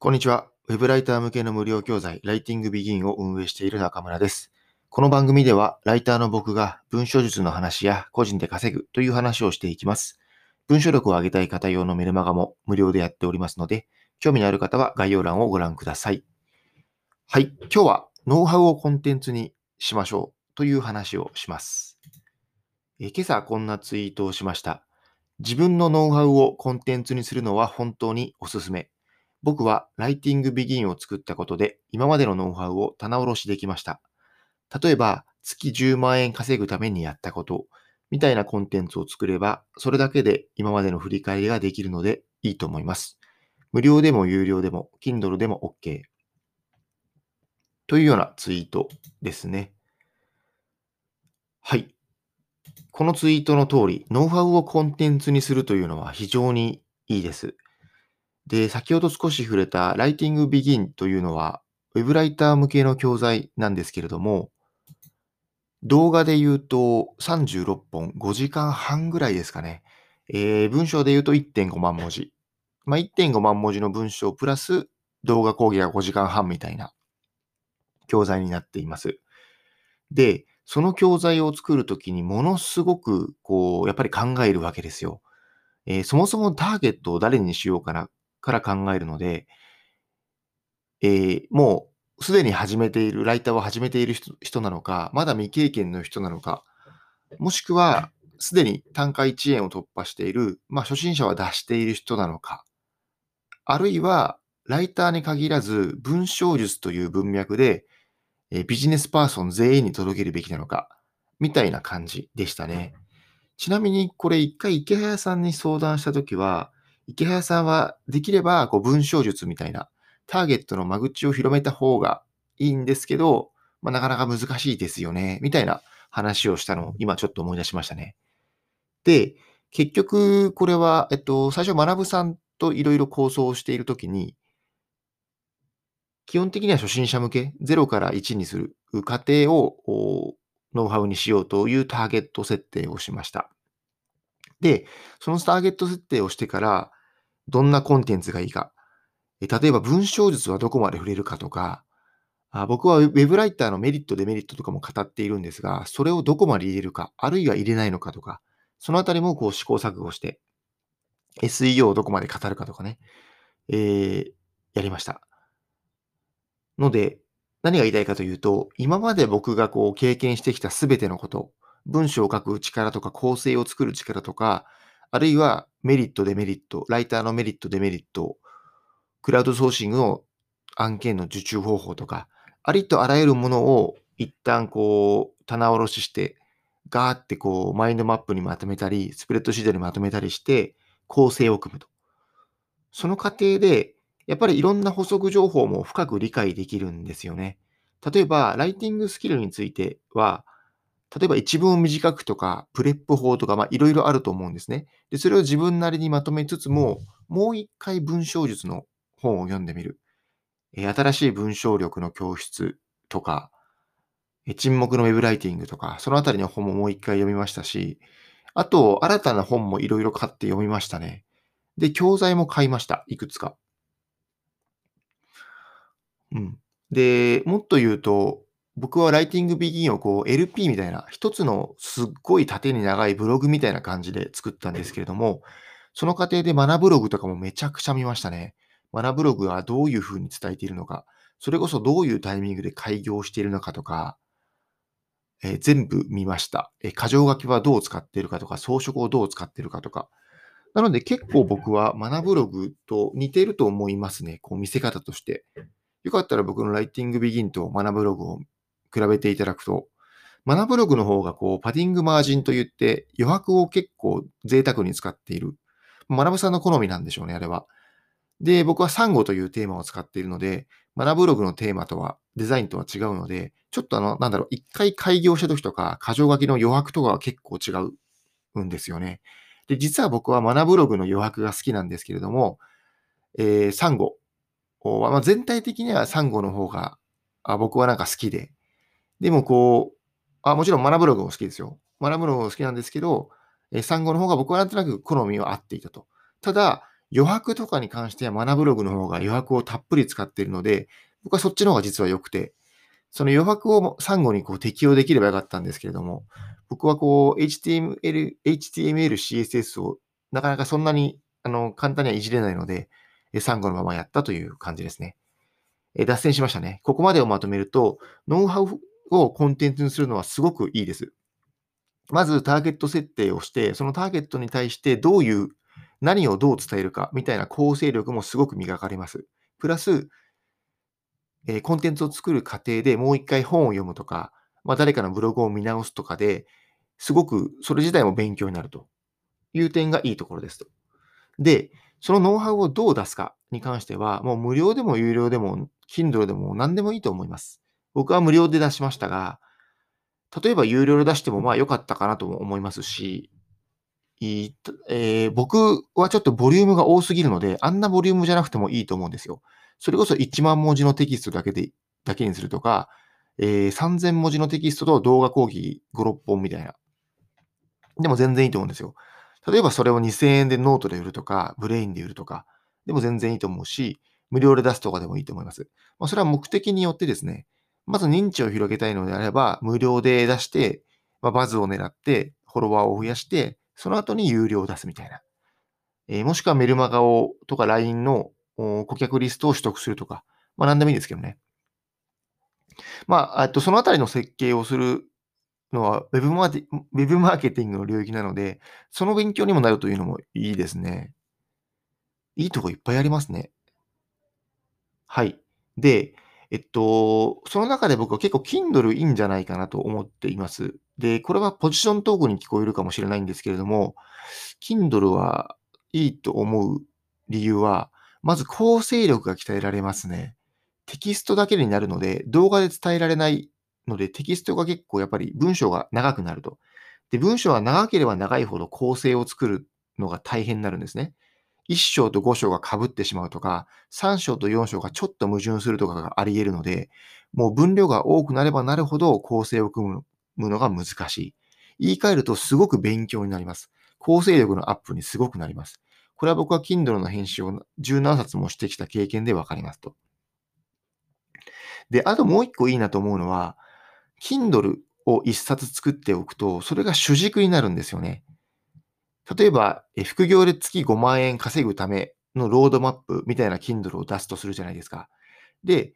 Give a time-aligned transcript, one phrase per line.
[0.00, 0.46] こんにちは。
[0.68, 4.52] ウェブライター向けの無料教材、ライティングビギンを運営している中村です。
[4.90, 10.20] この番組では、ライターの僕が文章術の話や個人で稼ぐという話をしていきます。
[10.68, 13.88] 文章力を上げたい方用のメルマガも無料でやっておりますので、
[14.20, 16.22] 興味のある方は概要欄をご覧ください。
[17.26, 17.52] はい。
[17.62, 21.98] 今日はノウハウをコンテンツにしましょうという話をします。
[23.00, 24.84] え今朝こんなツイートをしました。
[25.40, 28.90] 自分のノウハウをコンテンツにするのは本当におすすめ。
[29.42, 34.00] 僕はライティングビギンを作ったことで今までのノウハウを棚卸しできました。
[34.82, 37.66] 例えば月10万円稼ぐためにやったこと
[38.10, 43.18] みたいなコンテンツを作ればそれだけで今までの振り返りができるのでいいと思います。
[43.72, 46.02] 無料でも有料でも Kindle でも OK。
[47.86, 48.88] というようなツイート
[49.22, 49.72] ですね。
[51.60, 51.94] はい。
[52.92, 57.56] このツイートの通り、ノウハウをコンテンツにするというのは非常にいいです。
[58.48, 61.60] で、先ほど少し触れたライティングビギンというのは、
[61.94, 64.50] ウェブライター向けの教材なんですけれども、
[65.82, 69.82] 動画で言うと36本、5時間半ぐらいですかね。
[70.32, 72.32] えー、文章で言うと1.5万文字。
[72.86, 74.88] まあ、1.5万文字の文章プラス
[75.24, 76.94] 動画講義が5時間半みたいな
[78.06, 79.18] 教材になっています。
[80.10, 85.20] で、その教材を作るときにものすごく、こう、やっぱり考えるわけですよ。
[85.84, 88.08] えー、そもそもターゲットを誰にしようかな、
[88.40, 89.46] から考えるので、
[91.00, 96.64] えー、もうすでに始めている、ライターを始めている人なのか、まだ未経験の人なのか、
[97.38, 102.64] もしくは、すでに単価1円を突破している、まあ、初心者は出している人なのか、
[103.64, 107.84] あるいは、ライターに限らず、文章術という文脈で、
[108.50, 110.88] えビジネスパーソン全員に届けるべきなのか、
[111.38, 112.94] みたいな感じでしたね。
[113.56, 116.72] ちなみに、これ一回池早さんに相談したときは、
[117.08, 119.88] 池早さんはできればこう文章術みたいな
[120.26, 122.22] ターゲットの間口を広めた方が
[122.58, 123.50] いいんですけど、
[123.80, 128.14] まあ、なかなか難しいですよね、みたいな話をしたのを今ちょっと思い出しましたね。
[129.04, 129.36] で、
[129.70, 134.34] 結局これは、えっと、最初学さんといろいろ構想をしているときに、
[136.26, 140.34] 基本的には初心者向け、0から1にする過程を
[140.74, 143.50] ノウハウにしようというターゲット設定をしました。
[144.60, 144.86] で、
[145.20, 146.90] そのターゲット設定をしてから、
[147.48, 148.72] どんなコンテンツがいいか。
[149.40, 151.84] 例えば文章術はどこまで触れるかとか、
[152.66, 158.40] 僕は Web ライターのメリット、デメリットとかも語っているんですが、それをどこまで入れるか、あるいは入れないのかとか、
[158.78, 160.40] そのあたりもこう試行錯誤して、
[161.42, 162.98] SEO をどこまで語るかとかね、
[163.68, 164.32] えー、
[164.74, 165.20] やりました。
[166.78, 167.18] ので、
[167.62, 171.52] 何が言いたいかというと、今まで僕がこう経験してきたすべてのこと、
[171.86, 174.64] 文章を書く力とか構成を作る力とか、
[175.10, 178.36] あるいはメリット、デメリット、ライターのメリット、デメリット、
[179.22, 180.22] クラウドソーシングの
[180.76, 182.28] 案件の受注方法とか、
[182.62, 186.36] ありとあらゆるものを一旦こう棚卸しして、
[186.90, 190.74] ガーってこうマインドマップにまとめたり、スプレッドシートにまとめたりして、
[191.06, 191.88] 構成を組むと。
[192.92, 193.94] その過程で、
[194.26, 197.58] やっぱりいろんな補足情報も深く理解できるんですよね。
[198.12, 200.44] 例えば、ライティングスキルについては、
[201.16, 204.86] 例えば一文を短くとか、 PREP 法とか、まあいろいろあると思うんですね。
[205.10, 208.84] で、それを自分なりにまとめつつも、もう一回文章術の
[209.16, 209.98] 本を読んでみる。
[210.74, 213.50] え新しい文章力の教室とか、
[214.46, 217.98] え沈黙のウェブライティングとか、そのあたりの本ももう一回読みましたし、
[218.54, 221.24] あと、新たな本もいろいろ買って読みましたね。
[221.76, 223.04] で、教材も買いました。
[223.06, 223.56] いくつか。
[226.32, 226.58] うん。
[226.90, 228.42] で、もっと言うと、
[228.78, 235.42] 僕はライティングビギンをこう LP みたいな、一つのすっごい縦に長いブログみたいな感じで作ったんですけれども、
[235.92, 238.54] その過程でマナブログとかもめちゃくちゃ見ましたね。
[238.92, 241.04] マナブログはどういうふうに伝えているのか、
[241.38, 244.16] それこそどういうタイミングで開業しているのかとか、
[245.42, 246.72] えー、全部見ました。
[246.82, 250.08] えー、箇条書きはどう使っているかとか、装飾をどう使っているかとか。
[250.74, 254.38] なので結構僕はマナブログと似ていると思いますね。
[254.42, 255.44] こう見せ方として。
[256.04, 258.40] よかったら僕のライティングビギンとマナブログを
[258.92, 259.86] 比べていただくと、
[260.44, 265.54] マナブログの方がこうパディングマージンといって余白を結構贅沢に使っている。
[266.08, 267.66] 学ぶさんの好みなんでしょうね、あれは。
[268.40, 277.72] で、僕はサンゴというテーマを使っているので、学ブログのテーマとは、デザインとは違うので、ちょっとあの、なんだろう、一回開業した時とか、箇条書きの余白とかは結構違
[278.54, 279.20] うんですよね。
[279.66, 282.58] で、実は僕は学ブログの余白が好きなんですけれども、
[283.38, 284.14] えー、サンゴ。
[284.82, 286.96] まあ、全体的にはサンゴの方が
[287.42, 288.52] あ僕はなんか好きで、
[289.20, 289.98] でもこう、
[290.42, 291.78] あもちろんマナブログも好きですよ。
[292.00, 293.30] マナブログも好きなんですけど、
[293.72, 296.06] え産後の方が僕はなんとなく好みは合っていたと。
[296.40, 296.82] ただ、
[297.14, 300.88] 余白とかに関してはマナブログの方が余白をたっぷり使っているので、
[301.24, 302.52] 僕はそっちの方が実は良くて、
[303.10, 306.24] その余白をサンゴにこう適用できればよかったんですけれども、
[306.68, 309.98] 僕はこう HTML、HTML、CSS を
[310.32, 312.88] なかなかそんなにあの簡単にはいじれないので、
[313.40, 315.16] サンゴのままやったという感じですね。
[316.06, 316.80] 脱線しましたね。
[316.84, 317.98] ここまでをまとめると、
[318.28, 318.78] ノウハウ
[319.10, 321.12] をコンテンツにするのはすごくいいです。
[322.10, 325.48] まずターゲット設定をして、そのターゲットに対してどういう、
[326.00, 329.26] 何をどう伝えるかみたいな構成力もすごく磨かれます。
[329.58, 330.08] プラス、
[331.46, 334.32] えコンテンツを作る過程でもう一回本を読むとか、
[334.64, 336.46] まあ、誰かのブログを見直すとかで、
[336.98, 338.86] すごくそれ自体も勉強になると
[339.52, 340.66] いう点がいいところですと。
[341.38, 341.70] で、
[342.00, 347.60] そのノウハウをどう出すかに関しては、もう無料でも有料でも、Kindle でも何でもいいと思います。
[347.94, 349.40] 僕は無料で出しましたが、
[350.42, 353.30] 例えば有料で出してもまあ良かったかなとも思いますし、
[354.20, 359.42] えー、僕はちょっとボリュームが多すぎるので、あんなボリュームじゃなくてもいいと思うんですよ。
[359.78, 361.70] それこそ1万文字のテキストだけで、
[362.04, 362.88] だけにするとか、
[363.38, 366.74] えー、3000文字のテキストと動画講義5、6本みたいな。
[368.00, 368.94] でも全然いいと思うんですよ。
[369.46, 372.44] 例えばそれを2000円でノートで売るとか、 Brain で売るとか、
[372.86, 374.00] でも全然いいと思うし、
[374.30, 375.68] 無料で出すとかでもいいと思います。
[375.98, 377.46] まあ、それは目的によってですね、
[377.88, 380.82] まず認知を広げたいのであれば、無料で出して、
[381.22, 385.20] まあ、バズを狙って、フォロワーを増やして、その後に有料を出すみたいな。
[386.06, 390.22] えー、もしくはメルマガをとか LINE の顧客リストを取得するとか、
[390.56, 391.38] まあ何でもいいですけどね。
[393.06, 395.04] まあ、とそのあたりの設計をする
[395.72, 401.12] のはウェブマーティ、ウェブマーケティングの領域なので、その勉強にもなるというのもいいですね。
[402.36, 403.50] いいとこいっぱいありますね。
[405.06, 405.38] はい。
[405.76, 406.14] で、
[406.50, 410.74] えっと、その中で僕は結構 Kindle いいんじゃないかなと思っています。
[410.96, 413.94] で、これはポジショントークに聞こえるかもしれないんですけれども、
[414.62, 415.56] Kindle は
[415.92, 416.80] いいと思う
[417.28, 417.90] 理由は、
[418.22, 420.34] まず構成力が鍛えられますね。
[420.86, 423.50] テキストだけになるので、動画で伝えられない
[423.86, 426.58] ので、テキストが結構やっぱり文章が長くなると。
[427.10, 429.68] で、文章が長ければ長いほど構成を作る
[429.98, 431.12] のが大変になるんですね。
[431.68, 436.90] 1章と5章が被ってしまうとか、3章と4章がちょっと矛盾するとかがあり得るので、
[437.32, 440.02] もう分量が多くなればなるほど構成を組
[440.36, 441.34] むのが難しい。
[441.78, 443.70] 言い換えるとすごく勉強になります。
[443.98, 445.80] 構成力のアップにすごくなります。
[446.16, 449.94] これは僕は Kindle の編集を17冊もしてきた経験でわかりますと。
[451.90, 453.56] で、あともう一個いいなと思うのは、
[454.20, 454.76] Kindle
[455.06, 458.24] を一冊作っておくと、それが主軸になるんですよね。
[459.36, 465.08] 例えば、副業で月5万円稼ぐためのロードマップみたいな Kindle を出すとするじゃないですか。
[465.64, 465.94] で、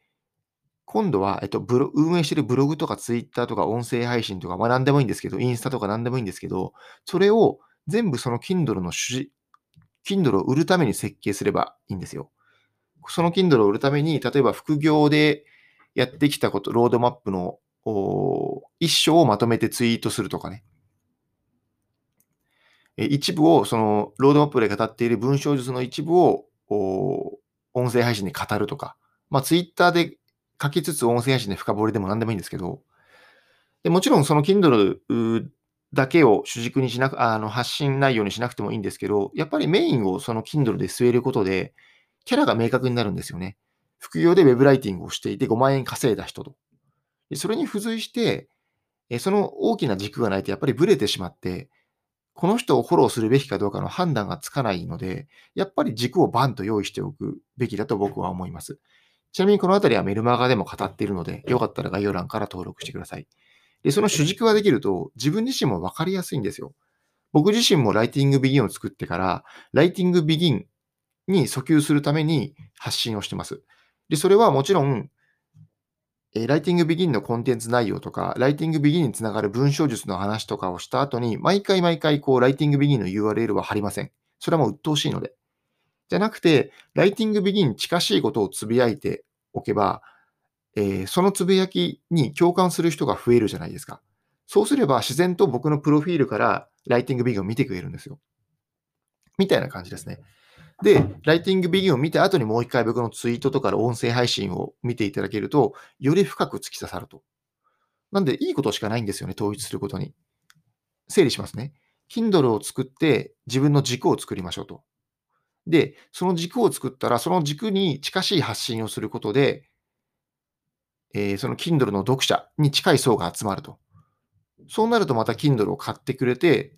[0.85, 6.73] 今度は、えっと、ブロ運営してるブログとかツイッターとか音声配信とか、まあ何でもいいんですけど、インスタとか何でもいいんですけど、
[7.05, 9.31] それを全部その Kindle の主、
[10.05, 12.29] Kindle を売るために設計すればいいんですよ。
[13.07, 15.45] その Kindle を売るために、例えば副業で
[15.95, 17.57] やってきたこと、ロードマップの
[18.79, 20.63] 一章をまとめてツイートするとかね。
[22.97, 26.45] 一部を、その、ロードマップで語っている文章術の一部を、
[27.73, 28.95] 音声配信で語るとか、
[29.29, 30.17] まあ、ツイッターで
[30.61, 32.81] 書きつつ音声配信で深掘りでも何でもいいんですけど、
[33.83, 34.97] でもちろんその Kindle
[35.93, 41.73] だけを主軸にしなく、あの、発信内容にしなくてもいいんですけど、やっぱりメインをその Kindle で据えることで、
[42.25, 43.57] キャラが明確になるんですよね。
[43.99, 46.55] 副業で Web ライティングをしていて5万円稼いだ人と。
[47.35, 48.49] それに付随して、
[49.19, 51.69] その大きな軸がないとやっぱりブレてしまって、
[52.33, 58.79] この人をフォローするべきかどうかの判断がつかないので、やっぱり軸をバンと用意しておくべきだと僕は思います。
[59.31, 63.27] ちなみにこのあたりはメルマガでも語っているので、よかったら概要欄から登録してください。
[63.83, 66.73] で、その主軸ができると、自分自身もわかりやすいんですよ。
[67.31, 70.65] 僕自身もライティングビギンを作ってから、ライティングビギン
[71.27, 73.61] に訴求するために発信をしてます。
[74.09, 75.09] で、それはもちろん、
[76.35, 84.11] えライティングビギンのコンテンツ内容とか、ライティングビギンにつながる文章術の話とかをした後に、毎回毎回、こう、ライティングビギンの URL は貼りません。
[84.39, 85.33] それはもう鬱陶しいので。
[86.09, 89.23] じゃなくて、ライティングビギンに近しいことをつぶやいて
[89.53, 90.01] おけば、
[90.75, 94.01] えー、そのつぶやきに共感する人が増えるじゃないですか。
[94.47, 98.19] そうすれば自然と僕のプロフィールからライティングビギンを見てくれるんですよ。
[99.37, 100.19] みたいな感じですね。
[100.83, 107.23] で、ライティングビギンを見た後にもう一回僕のツイートとか音声配信を見ていただけると、より深く突き刺さると。
[108.11, 110.13] なんで、いいことしかないんですよね、統一することに。
[111.07, 111.73] 整理しますね。
[112.11, 114.83] Kindle を作って自分の軸を作りましょうと。
[115.67, 119.69] で、その軸を作ったら、その軸に近しい発信をすることで、
[121.13, 123.79] えー、その Kindle の読者に近い層が集まると。
[124.67, 126.75] そうなるとまた Kindle を買ってくれて、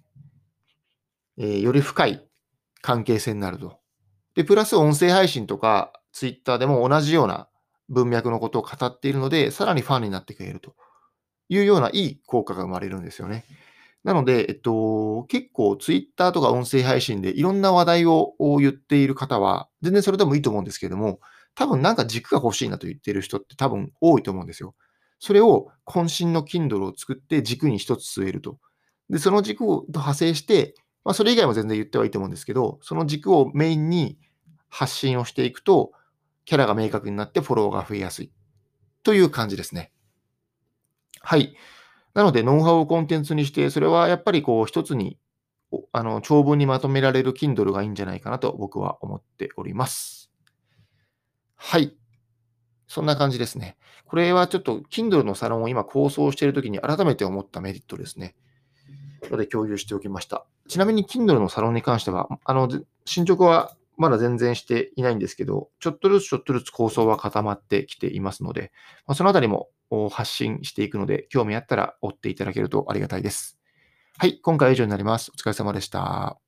[1.37, 2.23] えー、より深い
[2.81, 3.79] 関係性になると
[4.35, 7.47] で、プラス音声配信とか、ツイッターでも同じような
[7.89, 10.75] 文脈のことを語っているので、さらにファンになってくれると
[11.49, 13.45] いうようないい効果が生まれるんですよね。
[14.03, 21.19] なので、えっと、結構ツイッターとか音声配信でいろんな話題を言っている方は、全然それでもいいと思うんですけども、
[21.55, 24.75] 多分なんか軸が欲しいなと言っている人って多分多いと思うんですよ。
[25.19, 28.59] それを渾身の Kindle を作って軸に一つ据えると。
[29.09, 34.17] で、その軸と派生して、まあ、それ以外も全然言ってはいいと思うんですけど、その軸をメインに
[34.75, 35.93] 発信をしていくと、
[36.43, 38.31] キャラが明確になってフォローが増えやすい
[39.03, 39.93] という感じですね。
[41.21, 41.55] はい。
[42.13, 45.17] なので、ノウハウをコンテンツにして、それはやっぱりこう一つに、
[45.93, 50.29] あの、長文にまとめられる Kindle がいいんじゃないかなと僕は思っております。
[51.55, 51.95] はい。
[52.87, 53.77] そんな感じですね。
[54.05, 58.35] これはちょっと Kindle のサロンを今構想しているときに改めて思ったメリットですね。
[59.31, 60.45] ので共有しておきました。
[60.67, 62.69] ちなみに Kindle のサロンに関しては、あの、
[63.05, 68.71] 進捗はまだ全然していないんですけど、ちょっとずつちょっとずつ構想は固まってきていますので、
[69.07, 69.69] まあ、そのあたりも
[70.11, 73.59] 発信していくので、興味あったら追っていただけるとありがたいです。
[74.17, 75.31] はい、今回は以上になります。
[75.33, 76.44] お疲れ様でした。